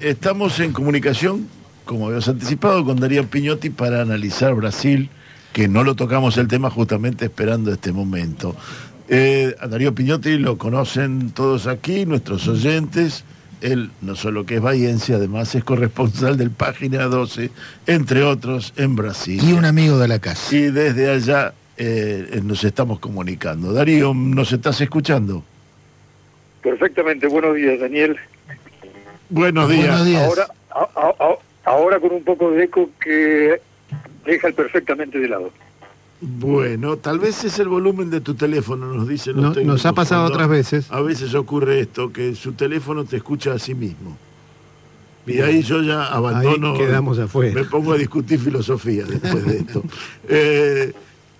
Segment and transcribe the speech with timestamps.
[0.00, 1.48] Estamos en comunicación,
[1.84, 5.10] como habíamos anticipado, con Darío Piñotti para analizar Brasil,
[5.52, 8.54] que no lo tocamos el tema justamente esperando este momento.
[9.08, 13.24] Eh, a Darío Piñotti lo conocen todos aquí, nuestros oyentes.
[13.60, 17.50] Él no solo que es bahiense, además es corresponsal del Página 12,
[17.88, 19.42] entre otros, en Brasil.
[19.42, 20.54] Y un amigo de la casa.
[20.54, 23.72] Y desde allá eh, nos estamos comunicando.
[23.72, 25.42] Darío, ¿nos estás escuchando?
[26.62, 28.16] Perfectamente, buenos días, Daniel.
[29.30, 29.86] Buenos días.
[29.88, 30.22] Buenos días.
[30.24, 33.60] Ahora, a- a- a- ahora con un poco de eco que
[34.24, 35.50] deja el perfectamente de lado.
[36.20, 39.86] Bueno, tal vez es el volumen de tu teléfono, nos dicen los No- técnicos nos
[39.86, 40.90] ha pasado cuando otras veces.
[40.90, 44.16] A veces ocurre esto, que su teléfono te escucha a sí mismo.
[45.26, 46.72] Y ahí yo ya abandono.
[46.72, 47.54] Ahí quedamos afuera.
[47.54, 49.82] Me pongo a discutir filosofía después de esto.
[50.28, 50.92] Eh,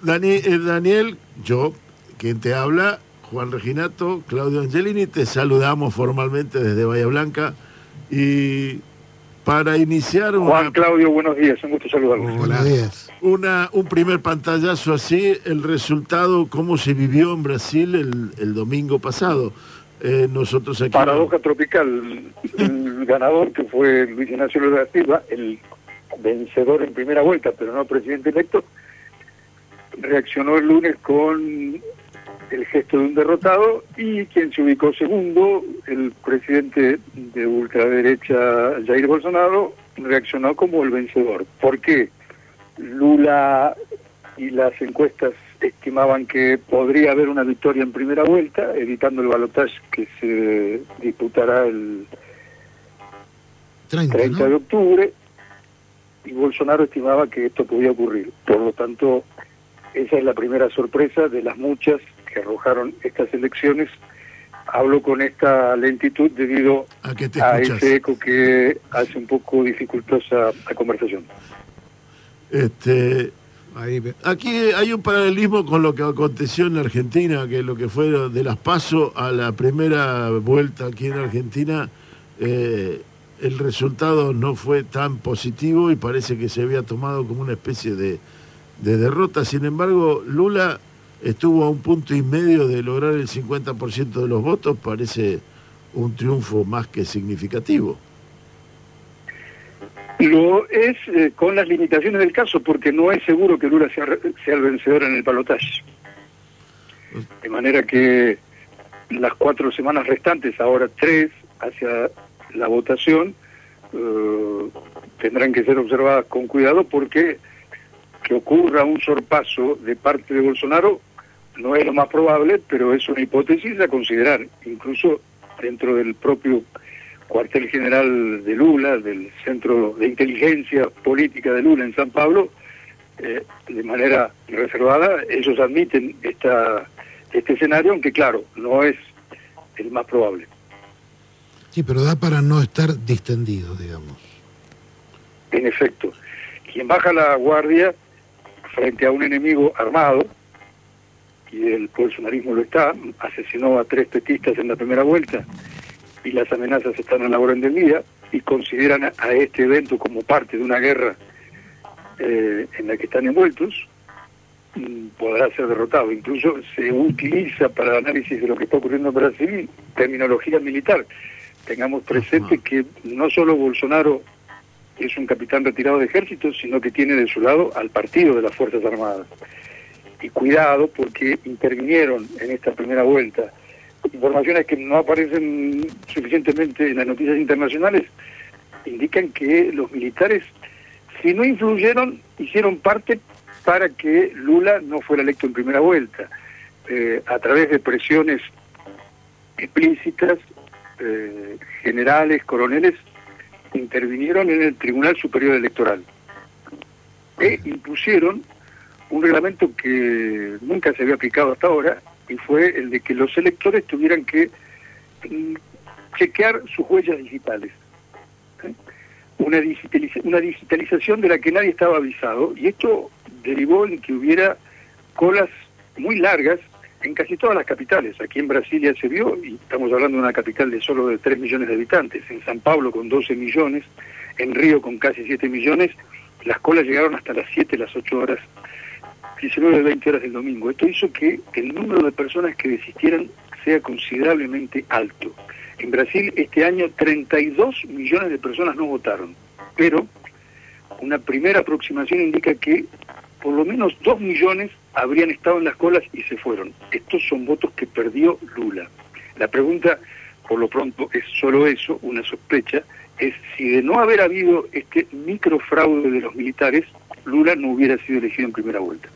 [0.02, 1.72] Dani- eh, Daniel, yo,
[2.18, 3.00] quien te habla,
[3.32, 7.54] Juan Reginato, Claudio Angelini, te saludamos formalmente desde Bahía Blanca.
[8.10, 8.80] Y
[9.44, 12.36] para iniciar una, Juan Claudio, buenos días, un gusto saludarlos.
[12.36, 13.10] Buenos días.
[13.20, 18.98] una, un primer pantallazo así, el resultado, cómo se vivió en Brasil el, el domingo
[18.98, 19.52] pasado.
[20.00, 20.90] Eh, nosotros aquí...
[20.90, 22.22] Paradoja tropical,
[22.58, 25.58] el ganador que fue Luis Ignacio Lula da Silva, el
[26.20, 28.64] vencedor en primera vuelta, pero no presidente electo,
[30.00, 31.80] reaccionó el lunes con
[32.50, 39.06] el gesto de un derrotado y quien se ubicó segundo, el presidente de ultraderecha Jair
[39.06, 41.44] Bolsonaro, reaccionó como el vencedor.
[41.60, 42.08] ¿Por qué?
[42.78, 43.76] Lula
[44.36, 49.74] y las encuestas estimaban que podría haber una victoria en primera vuelta, evitando el balotaje
[49.90, 52.06] que se disputará el
[53.88, 55.12] 30, 30 de octubre,
[56.24, 58.30] y Bolsonaro estimaba que esto podía ocurrir.
[58.46, 59.24] Por lo tanto,
[59.94, 62.00] esa es la primera sorpresa de las muchas
[62.38, 63.88] que arrojaron estas elecciones.
[64.66, 69.64] Hablo con esta lentitud debido ¿A qué te a ese eco que hace un poco
[69.64, 71.24] dificultosa la conversación.
[72.50, 73.32] Este,
[74.24, 78.44] aquí hay un paralelismo con lo que aconteció en Argentina, que lo que fue de
[78.44, 81.88] las PASO a la primera vuelta aquí en Argentina,
[82.38, 83.02] eh,
[83.40, 87.94] el resultado no fue tan positivo y parece que se había tomado como una especie
[87.94, 88.18] de,
[88.82, 89.46] de derrota.
[89.46, 90.78] Sin embargo, Lula
[91.22, 95.40] estuvo a un punto y medio de lograr el 50% de los votos, parece
[95.94, 97.98] un triunfo más que significativo.
[100.18, 104.06] Lo es eh, con las limitaciones del caso, porque no es seguro que Lula sea,
[104.44, 105.82] sea el vencedor en el balotaje.
[107.42, 108.36] De manera que
[109.10, 111.30] las cuatro semanas restantes, ahora tres,
[111.60, 112.10] hacia
[112.54, 113.34] la votación,
[113.92, 114.68] eh,
[115.20, 117.38] tendrán que ser observadas con cuidado porque
[118.24, 121.00] que ocurra un sorpaso de parte de Bolsonaro
[121.58, 125.20] no es lo más probable, pero es una hipótesis a considerar, incluso
[125.60, 126.62] dentro del propio
[127.26, 132.48] cuartel general de Lula, del Centro de Inteligencia Política de Lula en San Pablo,
[133.18, 136.88] eh, de manera reservada, ellos admiten esta,
[137.32, 138.96] este escenario, aunque claro, no es
[139.76, 140.46] el más probable.
[141.70, 144.16] Sí, pero da para no estar distendido, digamos.
[145.50, 146.12] En efecto,
[146.72, 147.94] quien baja la guardia
[148.74, 150.26] frente a un enemigo armado,
[151.52, 155.44] y el bolsonarismo lo está, asesinó a tres petistas en la primera vuelta,
[156.24, 160.22] y las amenazas están a la orden del día, y consideran a, este evento como
[160.22, 161.16] parte de una guerra
[162.18, 163.88] eh, en la que están envueltos,
[164.74, 166.12] mm, podrá ser derrotado.
[166.12, 171.06] Incluso se utiliza para el análisis de lo que está ocurriendo en Brasil terminología militar.
[171.64, 174.22] Tengamos presente que no solo Bolsonaro
[174.98, 178.42] es un capitán retirado de ejército, sino que tiene de su lado al partido de
[178.42, 179.26] las Fuerzas Armadas.
[180.20, 183.52] Y cuidado porque intervinieron en esta primera vuelta.
[184.12, 188.04] Informaciones que no aparecen suficientemente en las noticias internacionales,
[188.84, 190.44] indican que los militares,
[191.22, 193.20] si no influyeron, hicieron parte
[193.64, 196.28] para que Lula no fuera electo en primera vuelta,
[196.88, 198.40] eh, a través de presiones
[199.58, 200.38] explícitas,
[201.00, 202.94] eh, generales, coroneles,
[203.74, 206.02] intervinieron en el Tribunal Superior Electoral
[207.38, 208.42] e impusieron
[209.10, 213.36] un reglamento que nunca se había aplicado hasta ahora y fue el de que los
[213.38, 214.50] electores tuvieran que
[215.28, 215.54] mm,
[216.18, 217.70] chequear sus huellas digitales.
[218.64, 218.72] ¿eh?
[219.38, 223.10] Una, digitaliza- una digitalización de la que nadie estaba avisado y esto
[223.42, 224.56] derivó en que hubiera
[225.14, 225.48] colas
[225.96, 226.60] muy largas
[227.02, 228.20] en casi todas las capitales.
[228.20, 231.38] Aquí en Brasilia se vio, y estamos hablando de una capital de solo de 3
[231.38, 233.84] millones de habitantes, en San Pablo con 12 millones,
[234.36, 235.92] en Río con casi 7 millones,
[236.44, 238.38] las colas llegaron hasta las 7, las 8 horas
[239.40, 240.70] 19, 20 horas del domingo.
[240.70, 243.28] Esto hizo que el número de personas que desistieran
[243.64, 245.34] sea considerablemente alto.
[245.78, 249.34] En Brasil este año 32 millones de personas no votaron,
[249.76, 250.06] pero
[251.00, 252.84] una primera aproximación indica que
[253.42, 256.72] por lo menos 2 millones habrían estado en las colas y se fueron.
[256.90, 258.88] Estos son votos que perdió Lula.
[259.38, 260.00] La pregunta,
[260.48, 262.82] por lo pronto, es solo eso, una sospecha,
[263.18, 266.84] es si de no haber habido este microfraude de los militares,
[267.24, 269.08] Lula no hubiera sido elegido en primera vuelta.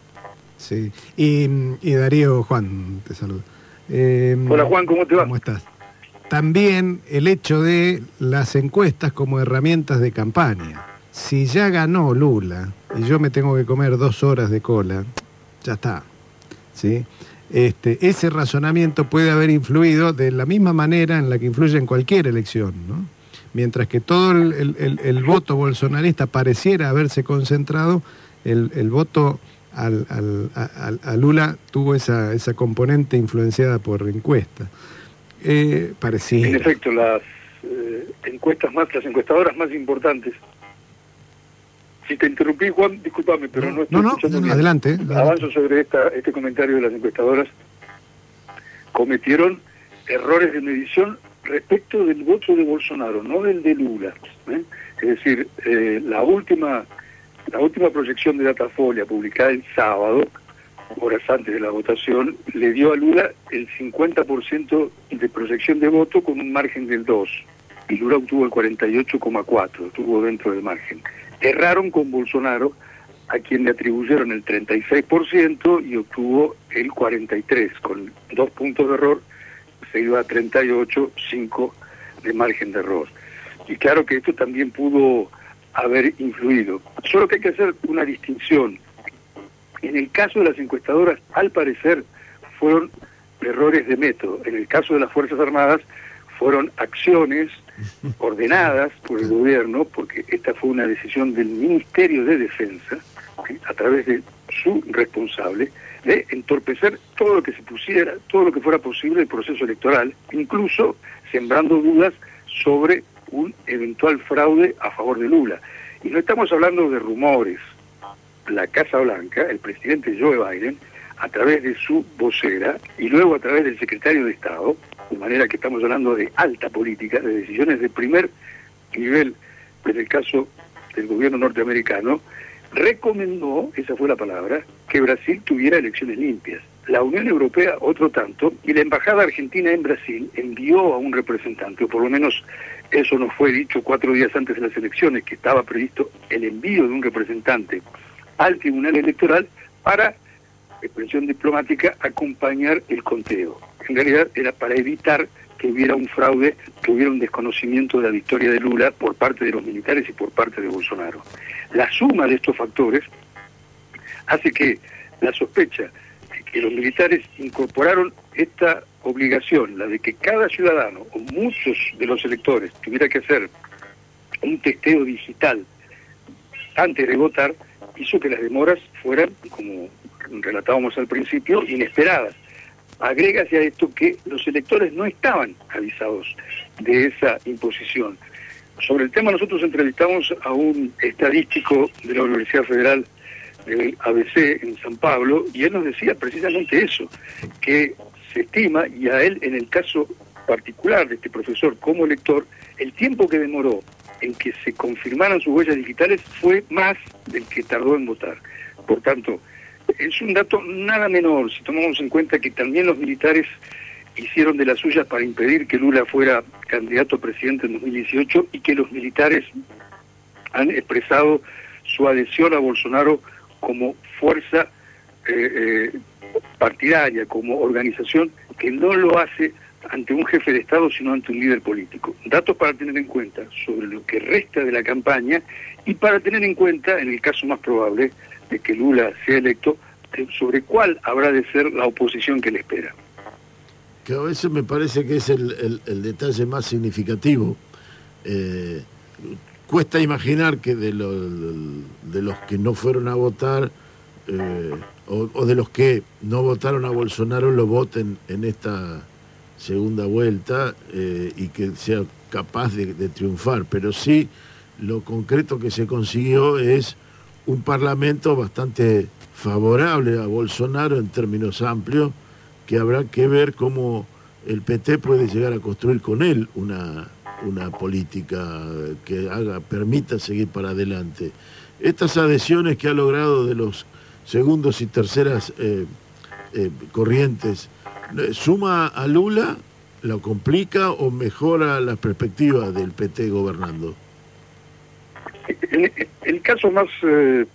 [0.62, 1.48] Sí, y,
[1.82, 3.40] y Darío, Juan, te saludo.
[3.88, 5.24] Eh, Hola Juan, ¿cómo te va?
[5.24, 5.64] ¿Cómo estás?
[6.30, 10.86] También el hecho de las encuestas como herramientas de campaña.
[11.10, 15.04] Si ya ganó Lula y yo me tengo que comer dos horas de cola,
[15.64, 16.04] ya está.
[16.72, 17.04] ¿sí?
[17.50, 21.86] Este, ese razonamiento puede haber influido de la misma manera en la que influye en
[21.86, 22.72] cualquier elección.
[22.88, 23.04] ¿no?
[23.52, 28.00] Mientras que todo el, el, el, voto bolsonarista pareciera haberse concentrado,
[28.44, 29.40] el, el voto
[29.74, 34.68] al, al, a, Lula tuvo esa, esa componente influenciada por encuestas.
[35.44, 36.46] Eh, parecía.
[36.46, 37.22] En efecto, las
[37.62, 40.34] eh, encuestas más, las encuestadoras más importantes.
[42.08, 46.08] Si te interrumpí, Juan, discúlpame, pero no, estoy no, no, no adelante, Avanzo sobre esta,
[46.08, 47.48] este comentario de las encuestadoras.
[48.92, 49.60] Cometieron
[50.08, 54.14] errores de medición respecto del voto de Bolsonaro, no del de Lula.
[54.48, 54.62] ¿eh?
[55.00, 56.84] Es decir, eh, la última
[57.50, 60.26] la última proyección de Datafolia, publicada el sábado,
[60.96, 66.22] horas antes de la votación, le dio a Lula el 50% de proyección de voto
[66.22, 67.28] con un margen del 2.
[67.88, 71.02] Y Lula obtuvo el 48,4, estuvo dentro del margen.
[71.40, 72.72] Erraron con Bolsonaro,
[73.28, 79.22] a quien le atribuyeron el 36% y obtuvo el 43%, con dos puntos de error,
[79.90, 81.72] se iba a 38,5
[82.22, 83.08] de margen de error.
[83.68, 85.30] Y claro que esto también pudo
[85.74, 86.80] haber influido.
[87.10, 88.78] Solo que hay que hacer una distinción.
[89.82, 92.04] En el caso de las encuestadoras, al parecer,
[92.58, 92.90] fueron
[93.40, 94.40] errores de método.
[94.44, 95.80] En el caso de las Fuerzas Armadas,
[96.38, 97.50] fueron acciones
[98.18, 102.98] ordenadas por el gobierno, porque esta fue una decisión del Ministerio de Defensa,
[103.68, 104.22] a través de
[104.62, 105.70] su responsable,
[106.04, 110.14] de entorpecer todo lo que se pusiera, todo lo que fuera posible el proceso electoral,
[110.32, 110.96] incluso
[111.30, 112.12] sembrando dudas
[112.46, 115.60] sobre un eventual fraude a favor de Lula.
[116.04, 117.58] Y no estamos hablando de rumores.
[118.48, 120.76] La Casa Blanca, el presidente Joe Biden,
[121.18, 124.76] a través de su vocera y luego a través del secretario de Estado,
[125.10, 128.28] de manera que estamos hablando de alta política, de decisiones de primer
[128.96, 129.34] nivel,
[129.84, 130.48] en el caso
[130.96, 132.20] del gobierno norteamericano,
[132.72, 136.62] recomendó, esa fue la palabra, que Brasil tuviera elecciones limpias.
[136.88, 141.84] La Unión Europea otro tanto, y la Embajada Argentina en Brasil envió a un representante,
[141.84, 142.42] o por lo menos
[142.92, 146.86] eso nos fue dicho cuatro días antes de las elecciones, que estaba previsto el envío
[146.86, 147.82] de un representante
[148.38, 149.48] al Tribunal Electoral
[149.82, 150.14] para,
[150.82, 153.58] expresión diplomática, acompañar el conteo.
[153.88, 155.26] En realidad era para evitar
[155.58, 159.44] que hubiera un fraude, que hubiera un desconocimiento de la victoria de Lula por parte
[159.44, 161.22] de los militares y por parte de Bolsonaro.
[161.72, 163.04] La suma de estos factores
[164.26, 164.78] hace que
[165.20, 171.18] la sospecha de que los militares incorporaron esta obligación, la de que cada ciudadano o
[171.18, 173.48] muchos de los electores tuviera que hacer
[174.42, 175.64] un testeo digital
[176.76, 177.54] antes de votar,
[177.96, 179.88] hizo que las demoras fueran, como
[180.40, 182.34] relatábamos al principio, inesperadas.
[182.98, 186.34] Agrégase a esto que los electores no estaban avisados
[186.80, 188.16] de esa imposición.
[188.80, 193.04] Sobre el tema nosotros entrevistamos a un estadístico de la Universidad Federal
[193.66, 197.08] del ABC en San Pablo y él nos decía precisamente eso,
[197.60, 197.94] que
[198.32, 200.08] se estima, y a él en el caso
[200.46, 202.46] particular de este profesor como lector,
[202.78, 203.80] el tiempo que demoró
[204.20, 206.96] en que se confirmaran sus huellas digitales fue más
[207.26, 208.38] del que tardó en votar.
[208.86, 209.40] Por tanto,
[209.98, 213.46] es un dato nada menor si tomamos en cuenta que también los militares
[214.16, 218.60] hicieron de las suyas para impedir que Lula fuera candidato a presidente en 2018 y
[218.60, 219.44] que los militares
[220.52, 221.40] han expresado
[221.84, 223.20] su adhesión a Bolsonaro
[223.60, 224.68] como fuerza
[225.28, 225.98] eh, eh,
[226.58, 229.52] partidaria, como organización, que no lo hace
[229.90, 232.14] ante un jefe de Estado, sino ante un líder político.
[232.26, 235.42] Datos para tener en cuenta sobre lo que resta de la campaña
[235.84, 238.12] y para tener en cuenta, en el caso más probable
[238.50, 239.76] de que Lula sea electo,
[240.38, 242.94] sobre cuál habrá de ser la oposición que le espera.
[244.04, 247.56] Que a veces me parece que es el, detalle más significativo.
[248.24, 248.82] Eh,
[249.66, 253.70] cuesta imaginar que de, de los que no fueron a votar,
[254.28, 254.74] eh,
[255.06, 259.02] o, de los que no votaron a Bolsonaro lo voten en esta
[259.58, 263.64] segunda vuelta eh, y que sea capaz de, triunfar.
[263.64, 264.28] Pero sí,
[264.80, 266.96] lo concreto que se consiguió es
[267.46, 272.12] un parlamento bastante favorable a Bolsonaro en términos amplios,
[272.66, 274.06] que habrá que ver cómo
[274.46, 277.08] el PT puede llegar a construir con él una,
[277.44, 278.62] una política
[279.04, 281.32] que haga, permita seguir para adelante.
[281.80, 283.84] Estas adhesiones que ha logrado de los
[284.24, 285.86] segundos y terceras eh,
[286.54, 287.68] eh, corrientes,
[288.32, 289.56] ¿suma a Lula,
[290.02, 293.94] lo complica o mejora las perspectivas del PT gobernando?
[295.70, 297.46] El, el caso más eh,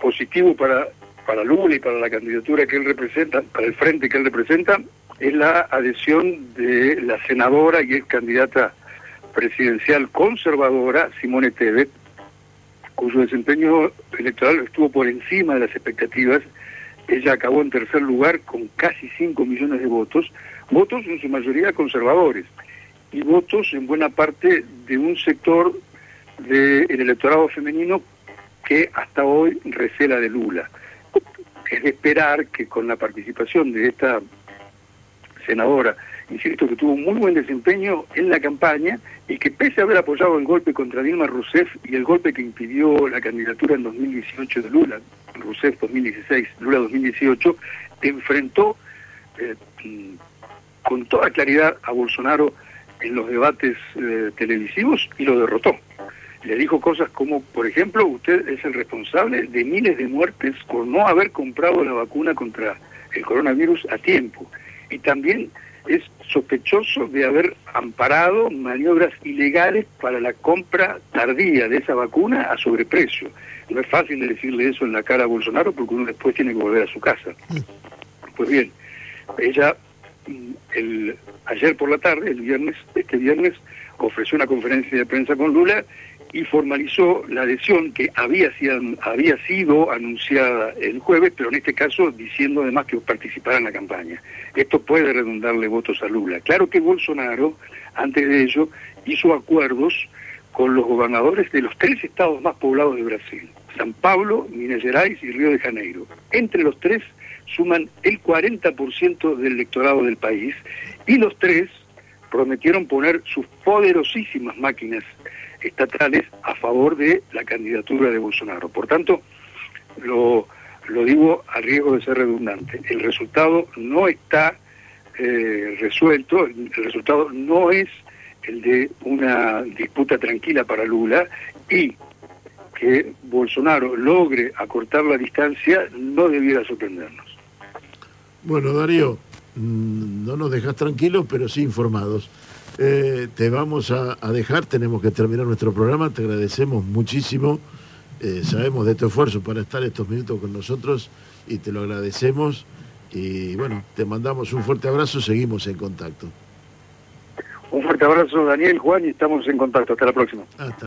[0.00, 0.88] positivo para,
[1.26, 4.80] para Lula y para la candidatura que él representa, para el frente que él representa,
[5.18, 8.72] es la adhesión de la senadora y ex candidata
[9.34, 11.90] presidencial conservadora, Simone Tebet,
[12.98, 16.42] cuyo desempeño electoral estuvo por encima de las expectativas.
[17.06, 20.32] Ella acabó en tercer lugar con casi 5 millones de votos,
[20.72, 22.44] votos en su mayoría conservadores
[23.12, 25.72] y votos en buena parte de un sector
[26.38, 28.02] del electorado femenino
[28.66, 30.68] que hasta hoy recela de Lula.
[31.70, 34.20] Es de esperar que con la participación de esta
[35.46, 35.96] senadora,
[36.30, 40.38] insisto que tuvo muy buen desempeño en la campaña y que pese a haber apoyado
[40.38, 44.70] el golpe contra Dilma Rousseff y el golpe que impidió la candidatura en 2018 de
[44.70, 45.00] Lula,
[45.34, 47.56] Rousseff 2016, Lula 2018,
[48.02, 48.76] enfrentó
[49.38, 49.54] eh,
[50.82, 52.52] con toda claridad a Bolsonaro
[53.00, 55.76] en los debates eh, televisivos y lo derrotó.
[56.44, 60.86] Le dijo cosas como, por ejemplo, usted es el responsable de miles de muertes por
[60.86, 62.76] no haber comprado la vacuna contra
[63.12, 64.48] el coronavirus a tiempo.
[64.90, 65.50] Y también
[65.88, 72.58] es sospechoso de haber amparado maniobras ilegales para la compra tardía de esa vacuna a
[72.58, 73.30] sobreprecio.
[73.70, 76.58] No es fácil decirle eso en la cara a Bolsonaro porque uno después tiene que
[76.58, 77.30] volver a su casa.
[78.36, 78.70] Pues bien,
[79.38, 79.74] ella
[80.26, 81.16] mm, el,
[81.46, 83.54] ayer por la tarde, el viernes, este viernes,
[83.98, 85.84] ofreció una conferencia de prensa con Lula
[86.32, 91.74] y formalizó la adhesión que había sido, había sido anunciada el jueves, pero en este
[91.74, 94.22] caso diciendo además que participará en la campaña.
[94.54, 96.40] Esto puede redundarle votos a Lula.
[96.40, 97.56] Claro que Bolsonaro,
[97.94, 98.68] antes de ello,
[99.06, 100.08] hizo acuerdos
[100.52, 105.22] con los gobernadores de los tres estados más poblados de Brasil, San Pablo, Minas Gerais
[105.22, 106.06] y Río de Janeiro.
[106.32, 107.02] Entre los tres
[107.46, 110.54] suman el 40% del electorado del país
[111.06, 111.70] y los tres
[112.30, 115.04] prometieron poner sus poderosísimas máquinas
[115.62, 118.68] estatales a favor de la candidatura de Bolsonaro.
[118.68, 119.22] Por tanto,
[120.02, 120.46] lo,
[121.04, 124.56] digo a riesgo de ser redundante, el resultado no está
[125.18, 127.88] eh, resuelto, el resultado no es
[128.44, 131.26] el de una disputa tranquila para Lula
[131.68, 131.94] y
[132.78, 137.26] que Bolsonaro logre acortar la distancia no debiera sorprendernos.
[138.44, 139.18] Bueno, Darío,
[139.58, 142.28] no nos dejas tranquilos, pero sí informados.
[142.78, 147.58] Eh, te vamos a, dejar, tenemos que terminar nuestro programa, te agradecemos muchísimo,
[148.20, 151.10] eh, sabemos de tu esfuerzo para estar estos minutos con nosotros
[151.48, 152.66] y te lo agradecemos
[153.10, 156.28] y bueno, te mandamos un fuerte abrazo, seguimos en contacto.
[157.70, 160.42] Un fuerte abrazo Daniel, Juan y estamos en contacto, hasta la próxima.
[160.56, 160.76] Hasta